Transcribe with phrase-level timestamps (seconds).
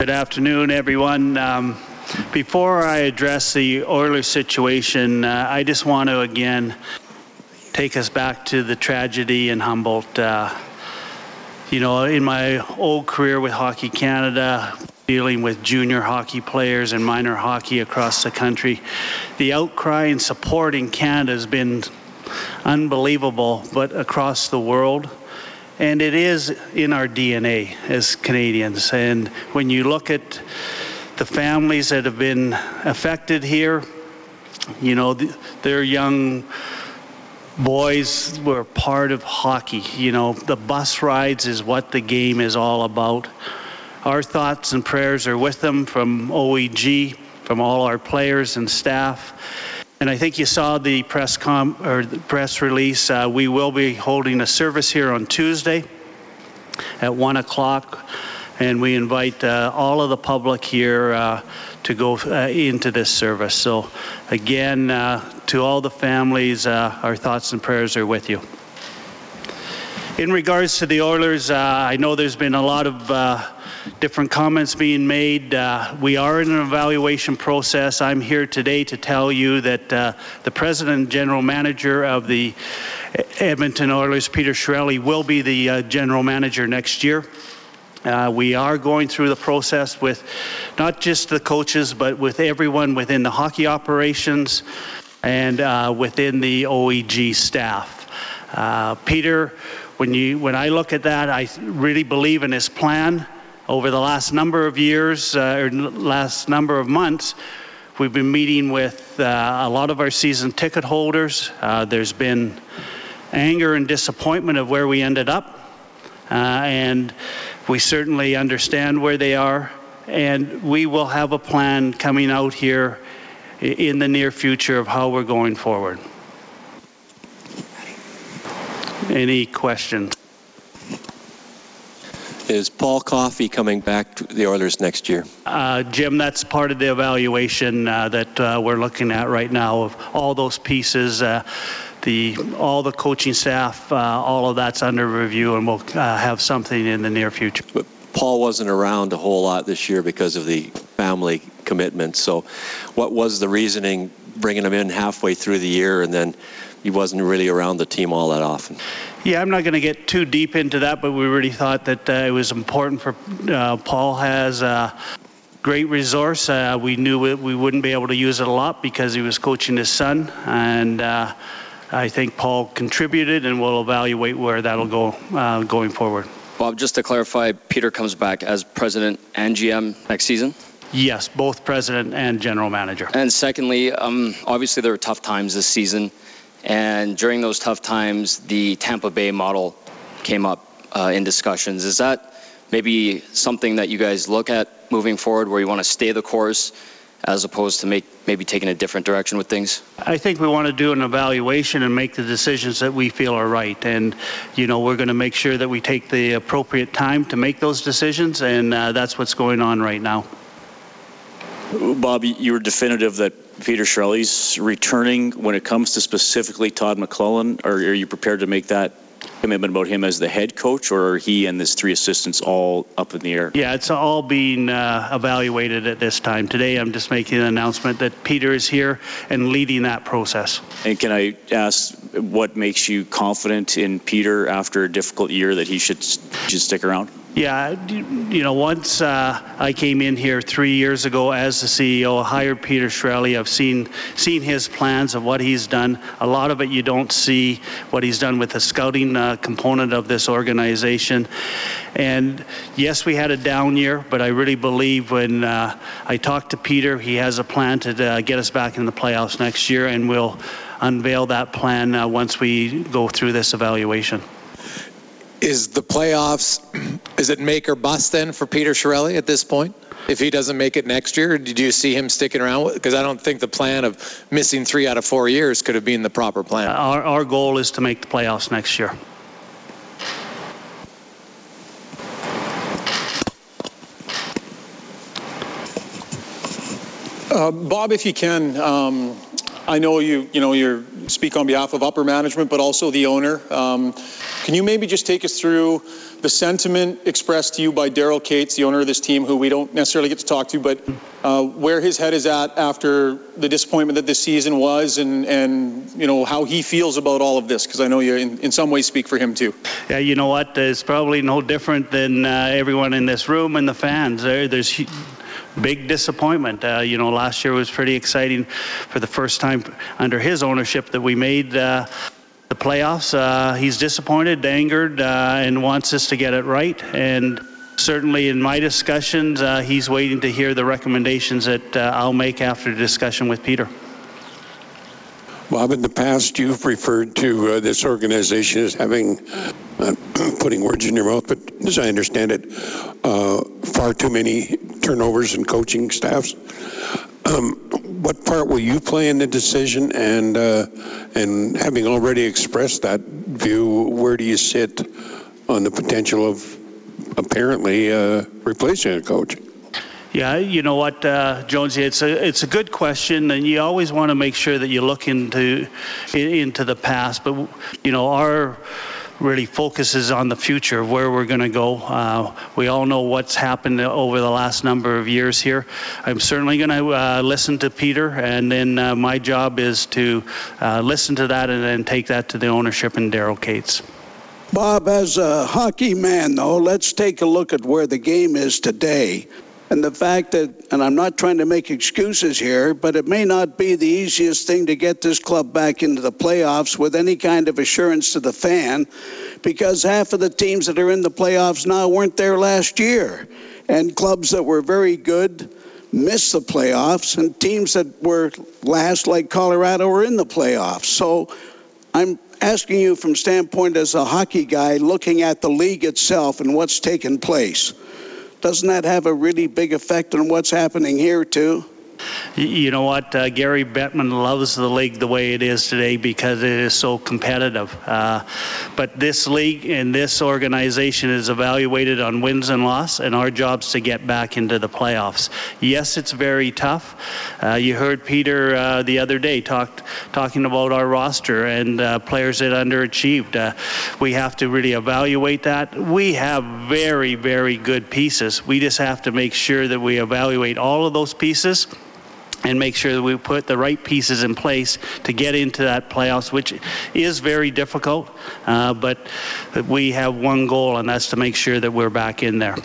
[0.00, 1.36] Good afternoon, everyone.
[1.36, 1.76] Um,
[2.32, 6.74] before I address the Oilers situation, uh, I just want to again
[7.74, 10.18] take us back to the tragedy in Humboldt.
[10.18, 10.56] Uh,
[11.70, 14.74] you know, in my old career with Hockey Canada,
[15.06, 18.80] dealing with junior hockey players and minor hockey across the country,
[19.36, 21.82] the outcry and support in Canada has been
[22.64, 25.10] unbelievable, but across the world.
[25.80, 28.92] And it is in our DNA as Canadians.
[28.92, 30.38] And when you look at
[31.16, 33.82] the families that have been affected here,
[34.82, 36.44] you know, they're young
[37.56, 39.82] boys were part of hockey.
[39.96, 43.26] You know, the bus rides is what the game is all about.
[44.04, 49.32] Our thoughts and prayers are with them from OEG, from all our players and staff.
[50.00, 53.10] And I think you saw the press com or the press release.
[53.10, 55.84] Uh, we will be holding a service here on Tuesday
[57.02, 58.08] at one o'clock,
[58.58, 61.42] and we invite uh, all of the public here uh,
[61.82, 63.54] to go uh, into this service.
[63.54, 63.90] So,
[64.30, 68.40] again, uh, to all the families, uh, our thoughts and prayers are with you.
[70.20, 73.10] In regards to the Oilers, I know there's been a lot of
[74.00, 75.54] different comments being made.
[75.54, 78.02] Uh, we are in an evaluation process.
[78.02, 82.52] I'm here today to tell you that uh, the president and general manager of the
[83.38, 87.24] Edmonton Oilers, Peter Chiarelli, will be the uh, general manager next year.
[88.04, 90.22] Uh, we are going through the process with
[90.78, 94.64] not just the coaches, but with everyone within the hockey operations
[95.22, 97.96] and uh, within the OEG staff.
[98.52, 99.52] Uh, Peter,
[100.00, 103.26] when you when I look at that, I really believe in his plan
[103.68, 107.34] over the last number of years uh, or last number of months,
[107.98, 111.50] we've been meeting with uh, a lot of our season ticket holders.
[111.60, 112.58] Uh, there's been
[113.30, 115.60] anger and disappointment of where we ended up,
[116.30, 117.12] uh, and
[117.68, 119.70] we certainly understand where they are.
[120.06, 122.98] And we will have a plan coming out here
[123.60, 125.98] in the near future of how we're going forward.
[129.10, 130.14] Any questions?
[132.48, 135.24] Is Paul Coffey coming back to the Oilers next year?
[135.44, 139.82] Uh, Jim, that's part of the evaluation uh, that uh, we're looking at right now
[139.82, 141.22] of all those pieces.
[141.22, 141.42] Uh,
[142.02, 146.40] the all the coaching staff, uh, all of that's under review, and we'll uh, have
[146.40, 147.64] something in the near future.
[147.74, 150.62] But Paul wasn't around a whole lot this year because of the
[150.96, 152.16] family commitment.
[152.16, 152.42] So,
[152.94, 156.34] what was the reasoning bringing him in halfway through the year and then
[156.82, 158.76] he wasn't really around the team all that often.
[159.24, 162.08] Yeah, I'm not going to get too deep into that, but we really thought that
[162.08, 163.14] uh, it was important for
[163.48, 164.96] uh, Paul has a
[165.62, 166.48] great resource.
[166.48, 169.20] Uh, we knew it, we wouldn't be able to use it a lot because he
[169.20, 171.34] was coaching his son, and uh,
[171.92, 176.26] I think Paul contributed, and we'll evaluate where that'll go uh, going forward.
[176.58, 180.54] Bob, just to clarify, Peter comes back as president and GM next season.
[180.92, 183.08] Yes, both president and general manager.
[183.14, 186.10] And secondly, um, obviously there were tough times this season.
[186.64, 189.76] And during those tough times, the Tampa Bay model
[190.22, 191.84] came up uh, in discussions.
[191.84, 192.34] Is that
[192.70, 196.22] maybe something that you guys look at moving forward where you want to stay the
[196.22, 196.72] course
[197.22, 199.82] as opposed to make maybe taking a different direction with things?
[199.98, 203.34] I think we want to do an evaluation and make the decisions that we feel
[203.34, 203.84] are right.
[203.84, 204.16] And,
[204.54, 207.60] you know, we're going to make sure that we take the appropriate time to make
[207.60, 210.24] those decisions, and uh, that's what's going on right now.
[211.72, 217.64] Bob, you were definitive that Peter Chiarelli's returning when it comes to specifically Todd McLellan?
[217.64, 218.92] Or are you prepared to make that
[219.40, 222.86] commitment about him as the head coach, or are he and his three assistants all
[222.96, 223.50] up in the air?
[223.54, 226.48] Yeah, it's all being uh, evaluated at this time.
[226.48, 230.60] Today, I'm just making an announcement that Peter is here and leading that process.
[230.84, 235.68] And can I ask what makes you confident in Peter after a difficult year that
[235.68, 237.10] he should, should stick around?
[237.32, 242.24] Yeah, you know, once uh, I came in here three years ago as the CEO,
[242.24, 243.38] hired Peter Chiarelli.
[243.38, 246.00] I've seen seen his plans of what he's done.
[246.18, 249.92] A lot of it you don't see what he's done with the scouting uh, component
[249.92, 251.28] of this organization.
[251.94, 256.50] And yes, we had a down year, but I really believe when uh, I talked
[256.50, 259.70] to Peter, he has a plan to uh, get us back in the playoffs next
[259.70, 260.36] year, and we'll
[260.80, 264.20] unveil that plan uh, once we go through this evaluation
[265.40, 266.60] is the playoffs
[267.18, 269.74] is it make or bust then for Peter Chiarelli at this point?
[270.08, 272.72] If he doesn't make it next year, did you see him sticking around?
[272.72, 275.84] Because I don't think the plan of missing three out of four years could have
[275.84, 276.68] been the proper plan.
[276.68, 278.96] Our, our goal is to make the playoffs next year.
[287.30, 289.16] Uh, Bob, if you can, um,
[289.68, 290.28] I know you.
[290.32, 293.40] You know you're speak on behalf of upper management, but also the owner.
[293.50, 293.94] Um,
[294.44, 295.82] can you maybe just take us through
[296.20, 299.48] the sentiment expressed to you by Daryl Katz, the owner of this team, who we
[299.48, 300.80] don't necessarily get to talk to, but
[301.24, 305.90] uh, where his head is at after the disappointment that this season was, and and
[305.92, 307.66] you know how he feels about all of this?
[307.66, 309.54] Because I know you, in, in some ways, speak for him too.
[309.88, 310.56] Yeah, you know what?
[310.58, 314.22] It's probably no different than uh, everyone in this room and the fans.
[314.22, 314.80] There, there's
[315.60, 316.64] big disappointment.
[316.64, 319.64] Uh, you know, last year was pretty exciting for the first time
[319.98, 321.86] under his ownership that we made uh,
[322.48, 323.14] the playoffs.
[323.14, 326.82] Uh, he's disappointed, angered, uh, and wants us to get it right.
[326.82, 327.40] And
[327.76, 332.40] certainly in my discussions, uh, he's waiting to hear the recommendations that uh, I'll make
[332.40, 333.68] after the discussion with Peter.
[335.50, 339.18] Bob, in the past, you've referred to uh, this organization as having,
[339.80, 339.94] uh,
[340.38, 342.46] putting words in your mouth, but as I understand it,
[343.02, 346.34] uh, far too many turnovers and coaching staffs.
[347.24, 347.54] Um,
[348.02, 349.92] what part will you play in the decision?
[349.92, 350.66] And uh,
[351.14, 354.80] and having already expressed that view, where do you sit
[355.48, 356.58] on the potential of
[357.16, 359.36] apparently uh, replacing a coach?
[360.12, 363.92] Yeah, you know what, uh, Jonesy, it's a it's a good question, and you always
[363.92, 365.68] want to make sure that you look into
[366.12, 367.22] into the past.
[367.22, 367.48] But
[367.84, 368.56] you know, our
[369.20, 371.76] really focuses on the future, of where we're going to go.
[371.76, 375.66] Uh, we all know what's happened over the last number of years here.
[376.04, 380.24] I'm certainly going to uh, listen to Peter, and then uh, my job is to
[380.60, 383.82] uh, listen to that and then take that to the ownership and Daryl Katz.
[384.52, 388.58] Bob, as a hockey man, though, let's take a look at where the game is
[388.58, 389.28] today.
[389.70, 393.24] And the fact that, and I'm not trying to make excuses here, but it may
[393.24, 397.14] not be the easiest thing to get this club back into the playoffs with any
[397.14, 398.88] kind of assurance to the fan,
[399.42, 403.28] because half of the teams that are in the playoffs now weren't there last year.
[403.68, 405.54] And clubs that were very good
[405.92, 408.32] missed the playoffs, and teams that were
[408.64, 410.86] last, like Colorado, were in the playoffs.
[410.86, 411.32] So
[411.94, 416.54] I'm asking you from standpoint as a hockey guy looking at the league itself and
[416.54, 417.72] what's taken place
[418.40, 421.64] doesn't that have a really big effect on what's happening here too?
[422.36, 423.14] You know what?
[423.14, 426.96] Uh, Gary Bettman loves the league the way it is today because it is so
[426.96, 427.76] competitive.
[427.86, 428.24] Uh,
[428.76, 433.72] but this league and this organization is evaluated on wins and loss, and our job's
[433.72, 435.28] to get back into the playoffs.
[435.60, 436.96] Yes, it's very tough.
[437.42, 439.82] Uh, you heard Peter uh, the other day talked
[440.12, 443.36] talking about our roster and uh, players that underachieved.
[443.36, 443.54] Uh,
[444.00, 445.76] we have to really evaluate that.
[445.76, 448.46] We have very, very good pieces.
[448.46, 451.66] We just have to make sure that we evaluate all of those pieces
[452.44, 455.90] and make sure that we put the right pieces in place to get into that
[455.90, 456.54] playoffs, which
[456.94, 458.10] is very difficult.
[458.46, 458.98] Uh, but
[459.68, 462.56] we have one goal, and that's to make sure that we're back in there.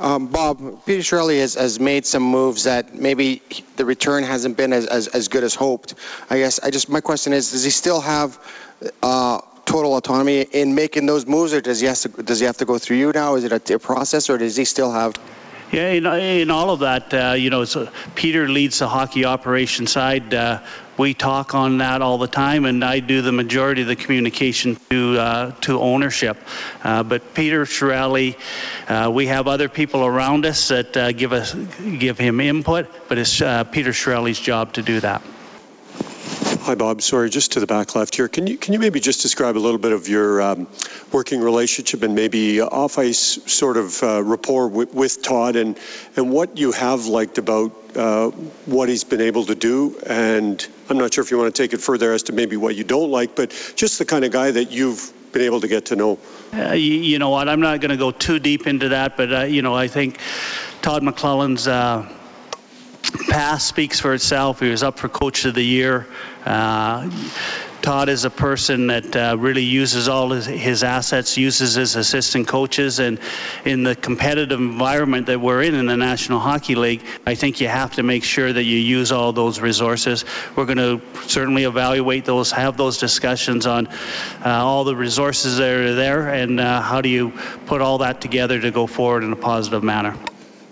[0.00, 3.42] Um, Bob, Peter Chiarelli has, has made some moves that maybe
[3.76, 5.94] the return hasn't been as, as, as good as hoped.
[6.28, 8.38] I guess I just my question is, does he still have
[9.02, 12.64] uh, total autonomy in making those moves, or does he to does he have to
[12.64, 13.36] go through you now?
[13.36, 15.14] Is it a, a process, or does he still have
[15.72, 19.86] yeah, in, in all of that, uh, you know, so Peter leads the hockey operation
[19.86, 20.32] side.
[20.32, 20.60] Uh,
[20.96, 24.78] we talk on that all the time, and I do the majority of the communication
[24.90, 26.36] to uh, to ownership.
[26.82, 28.36] Uh, but Peter Chiarelli,
[28.88, 33.18] uh, we have other people around us that uh, give us give him input, but
[33.18, 35.22] it's Peter Chiarelli's job to do that.
[36.64, 37.02] Hi, Bob.
[37.02, 38.26] Sorry, just to the back left here.
[38.26, 40.66] Can you can you maybe just describe a little bit of your um,
[41.12, 45.78] working relationship and maybe off ice sort of uh, rapport with, with, Todd and
[46.16, 48.30] and what you have liked about uh,
[48.64, 49.98] what he's been able to do?
[50.06, 52.74] And I'm not sure if you want to take it further as to maybe what
[52.74, 55.84] you don't like, but just the kind of guy that you've been able to get
[55.86, 56.18] to know.
[56.54, 57.46] Uh, you, you, know what?
[57.46, 60.18] I'm not going to go too deep into that, but uh, you know I think
[60.80, 62.08] Todd McLellan's uh,
[63.28, 64.60] past speaks for itself.
[64.60, 66.06] He was up for Coach of the Year.
[66.44, 67.10] Uh,
[67.84, 72.48] Todd is a person that uh, really uses all his, his, assets, uses his assistant
[72.48, 73.20] coaches, and
[73.66, 77.68] in the competitive environment that we're in in the National Hockey League, I think you
[77.68, 80.24] have to make sure that you use all those resources.
[80.56, 83.94] We're going to certainly evaluate those, have those discussions on uh,
[84.46, 87.32] all the resources that are there, and uh, how do you
[87.66, 90.16] put all that together to go forward in a positive manner.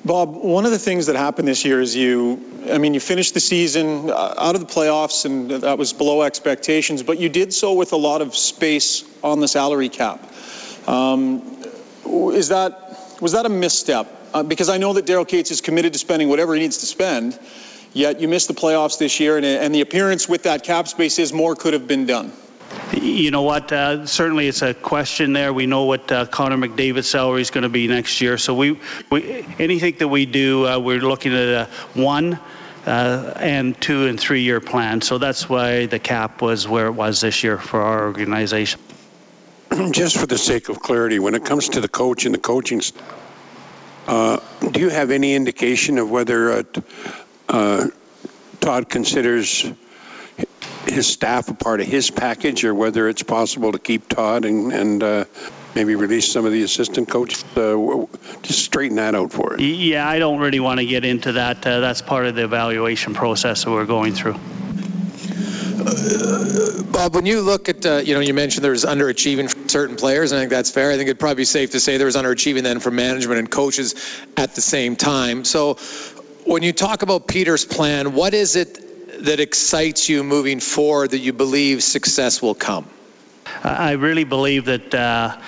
[0.05, 3.35] Bob, one of the things that happened this year is you, I mean, you finished
[3.35, 7.53] the season uh, out of the playoffs, and that was below expectations, but you did
[7.53, 10.21] so with a lot of space on the salary cap.
[10.89, 11.57] Um,
[12.05, 14.09] is that was that a misstep?
[14.35, 16.87] Uh, because I know that Daryl Katz is committed to spending whatever he needs to
[16.87, 17.39] spend,
[17.93, 21.21] yet you missed the playoffs this year, and, and the appearance with that cap space
[21.21, 22.33] is more could have been done.
[22.93, 23.73] You know what?
[23.73, 25.53] Uh, certainly, it's a question there.
[25.53, 28.37] We know what uh, Connor McDavid's salary is going to be next year.
[28.37, 28.79] So we,
[29.11, 32.39] we anything that we do, uh, we're looking at a one
[32.87, 35.01] uh, and two and three year plan.
[35.01, 38.81] So that's why the cap was where it was this year for our organization.
[39.93, 42.83] Just for the sake of clarity, when it comes to the coach and the coaching,
[44.07, 44.39] uh,
[44.71, 46.63] do you have any indication of whether uh,
[47.49, 47.87] uh,
[48.61, 49.65] Todd considers
[50.93, 54.73] his staff a part of his package, or whether it's possible to keep Todd and,
[54.73, 55.25] and uh,
[55.75, 57.45] maybe release some of the assistant coaches?
[57.57, 58.07] Uh,
[58.43, 59.61] just straighten that out for us.
[59.61, 61.67] Yeah, I don't really want to get into that.
[61.67, 64.37] Uh, that's part of the evaluation process that we're going through.
[65.85, 69.97] Uh, Bob, when you look at, uh, you know, you mentioned there's underachieving for certain
[69.97, 70.91] players, and I think that's fair.
[70.91, 73.51] I think it'd probably be safe to say there was underachieving then from management and
[73.51, 73.95] coaches
[74.37, 75.45] at the same time.
[75.45, 75.75] So
[76.45, 78.92] when you talk about Peter's plan, what is it
[79.23, 82.88] that excites you moving forward that you believe success will come?
[83.64, 85.38] I really believe that uh,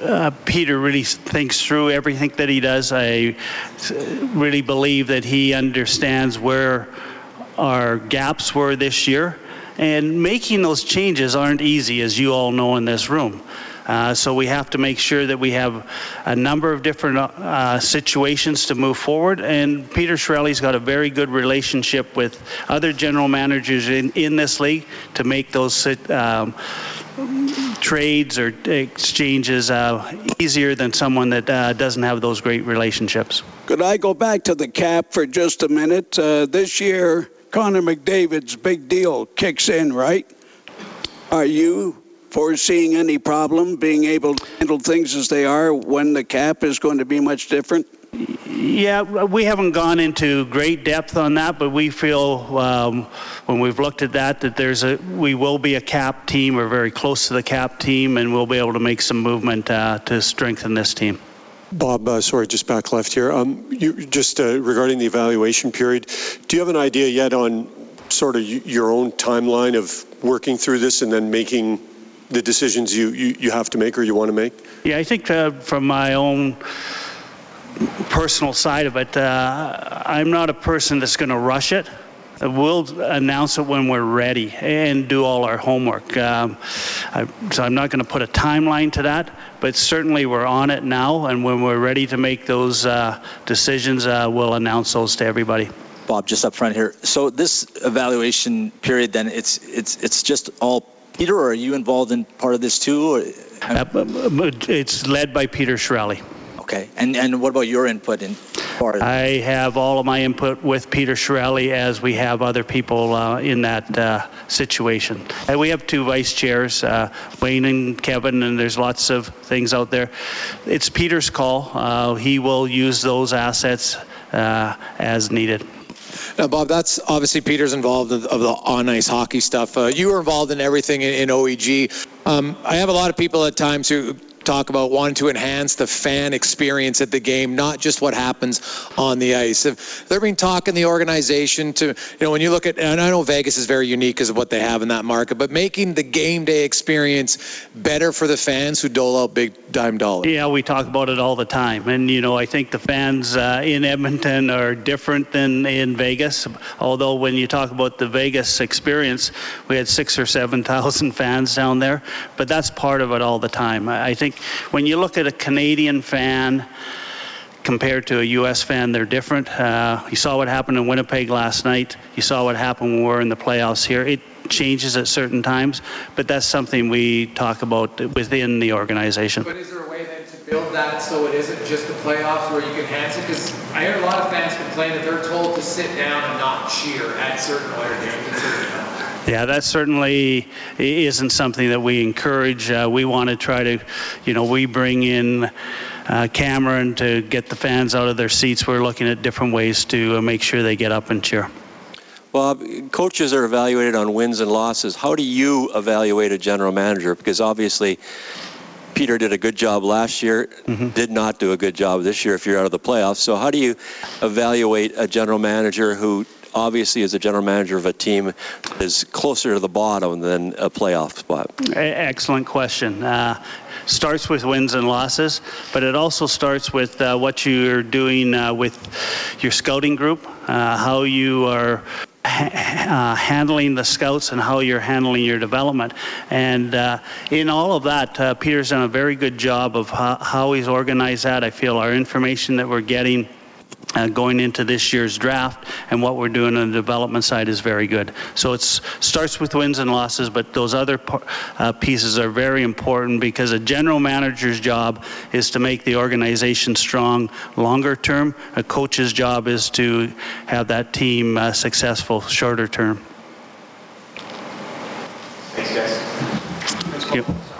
[0.00, 2.92] uh, Peter really thinks through everything that he does.
[2.92, 3.36] I
[3.90, 6.88] really believe that he understands where
[7.58, 9.38] our gaps were this year.
[9.76, 13.42] And making those changes aren't easy, as you all know in this room.
[13.86, 15.88] Uh, so we have to make sure that we have
[16.24, 19.40] a number of different uh, situations to move forward.
[19.40, 24.60] And Peter Chiarelli's got a very good relationship with other general managers in, in this
[24.60, 26.54] league to make those um,
[27.80, 33.42] trades or exchanges uh, easier than someone that uh, doesn't have those great relationships.
[33.66, 36.18] Could I go back to the cap for just a minute?
[36.18, 40.28] Uh, this year, Connor McDavid's big deal kicks in, right?
[41.30, 42.03] Are you
[42.34, 46.80] foreseeing any problem being able to handle things as they are when the cap is
[46.80, 47.86] going to be much different?
[48.44, 53.02] Yeah, we haven't gone into great depth on that, but we feel um,
[53.46, 56.66] when we've looked at that that there's a we will be a cap team or
[56.66, 60.00] very close to the cap team, and we'll be able to make some movement uh,
[60.00, 61.20] to strengthen this team.
[61.70, 63.30] Bob, uh, sorry, just back left here.
[63.30, 66.10] Um, you, just uh, regarding the evaluation period,
[66.48, 67.68] do you have an idea yet on
[68.08, 71.80] sort of your own timeline of working through this and then making
[72.30, 74.52] the decisions you, you, you have to make or you want to make?
[74.84, 76.56] Yeah, I think uh, from my own
[78.10, 81.88] personal side of it, uh, I'm not a person that's going to rush it.
[82.40, 86.16] We'll announce it when we're ready and do all our homework.
[86.16, 86.58] Um,
[87.12, 90.70] I, so I'm not going to put a timeline to that, but certainly we're on
[90.70, 95.16] it now, and when we're ready to make those uh, decisions, uh, we'll announce those
[95.16, 95.70] to everybody.
[96.06, 96.94] Bob, just up front here.
[97.02, 100.82] So this evaluation period, then it's it's it's just all
[101.16, 103.16] Peter, or are you involved in part of this too?
[103.16, 103.22] Or?
[103.62, 106.22] Uh, it's led by Peter Chiarelli.
[106.58, 108.36] Okay, and and what about your input in
[108.78, 109.00] part?
[109.00, 113.38] I have all of my input with Peter Chiarelli as we have other people uh,
[113.38, 115.24] in that uh, situation.
[115.46, 119.72] And we have two vice chairs, uh, Wayne and Kevin, and there's lots of things
[119.72, 120.10] out there.
[120.66, 121.70] It's Peter's call.
[121.72, 123.96] Uh, he will use those assets
[124.32, 125.66] uh, as needed.
[126.36, 129.76] Now, Bob, that's obviously Peter's involved of, of the on ice hockey stuff.
[129.76, 132.06] Uh, you were involved in everything in, in OEG.
[132.26, 135.74] Um, I have a lot of people at times who talk about wanting to enhance
[135.74, 138.60] the fan experience at the game, not just what happens
[138.96, 139.66] on the ice.
[139.66, 143.00] If there been talk in the organization to, you know, when you look at, and
[143.00, 145.50] I know Vegas is very unique because of what they have in that market, but
[145.50, 147.38] making the game day experience
[147.74, 150.30] better for the fans who dole out big dime dollars.
[150.30, 151.88] Yeah, we talk about it all the time.
[151.88, 156.46] And, you know, I think the fans uh, in Edmonton are different than in Vegas.
[156.78, 159.32] Although when you talk about the Vegas experience,
[159.68, 162.02] we had six or 7,000 fans down there.
[162.36, 163.88] But that's part of it all the time.
[163.88, 164.33] I think
[164.70, 166.66] when you look at a Canadian fan
[167.62, 168.62] compared to a U.S.
[168.62, 169.48] fan, they're different.
[169.48, 171.96] Uh, you saw what happened in Winnipeg last night.
[172.14, 174.06] You saw what happened when we were in the playoffs here.
[174.06, 175.80] It changes at certain times,
[176.16, 179.42] but that's something we talk about within the organization.
[179.42, 182.50] But is there a way then to build that so it isn't just the playoffs
[182.50, 183.20] where you can it?
[183.22, 186.38] Because I hear a lot of fans complain that they're told to sit down and
[186.38, 188.93] not cheer at certain Oilers games.
[189.26, 190.46] Yeah, that certainly
[190.78, 192.70] isn't something that we encourage.
[192.70, 193.78] Uh, we want to try to,
[194.26, 195.50] you know, we bring in
[196.06, 198.66] uh, Cameron to get the fans out of their seats.
[198.66, 201.50] We're looking at different ways to uh, make sure they get up and cheer.
[202.32, 202.56] Well,
[202.90, 204.94] coaches are evaluated on wins and losses.
[204.94, 207.14] How do you evaluate a general manager?
[207.14, 207.98] Because obviously,
[208.94, 210.88] Peter did a good job last year, mm-hmm.
[210.90, 213.16] did not do a good job this year if you're out of the playoffs.
[213.16, 213.76] So, how do you
[214.20, 218.32] evaluate a general manager who obviously as a general manager of a team
[218.80, 221.50] is closer to the bottom than a playoff spot?
[221.74, 223.02] Excellent question.
[223.02, 223.42] Uh,
[223.86, 225.40] starts with wins and losses,
[225.72, 228.74] but it also starts with uh, what you're doing uh, with
[229.40, 231.82] your scouting group, uh, how you are
[232.24, 235.92] uh, handling the scouts and how you're handling your development.
[236.30, 236.98] And uh,
[237.30, 241.44] in all of that, Peter's done a very good job of how, he's organized that.
[241.44, 243.28] I feel our information that we're getting
[243.94, 247.60] uh, going into this year's draft, and what we're doing on the development side is
[247.60, 248.12] very good.
[248.34, 251.00] So it starts with wins and losses, but those other
[251.58, 256.76] uh, pieces are very important because a general manager's job is to make the organization
[256.76, 258.34] strong longer term.
[258.56, 260.12] A coach's job is to
[260.46, 263.04] have that team uh, successful shorter term.
[265.54, 265.96] Thanks, guys.
[267.04, 267.53] Thank you.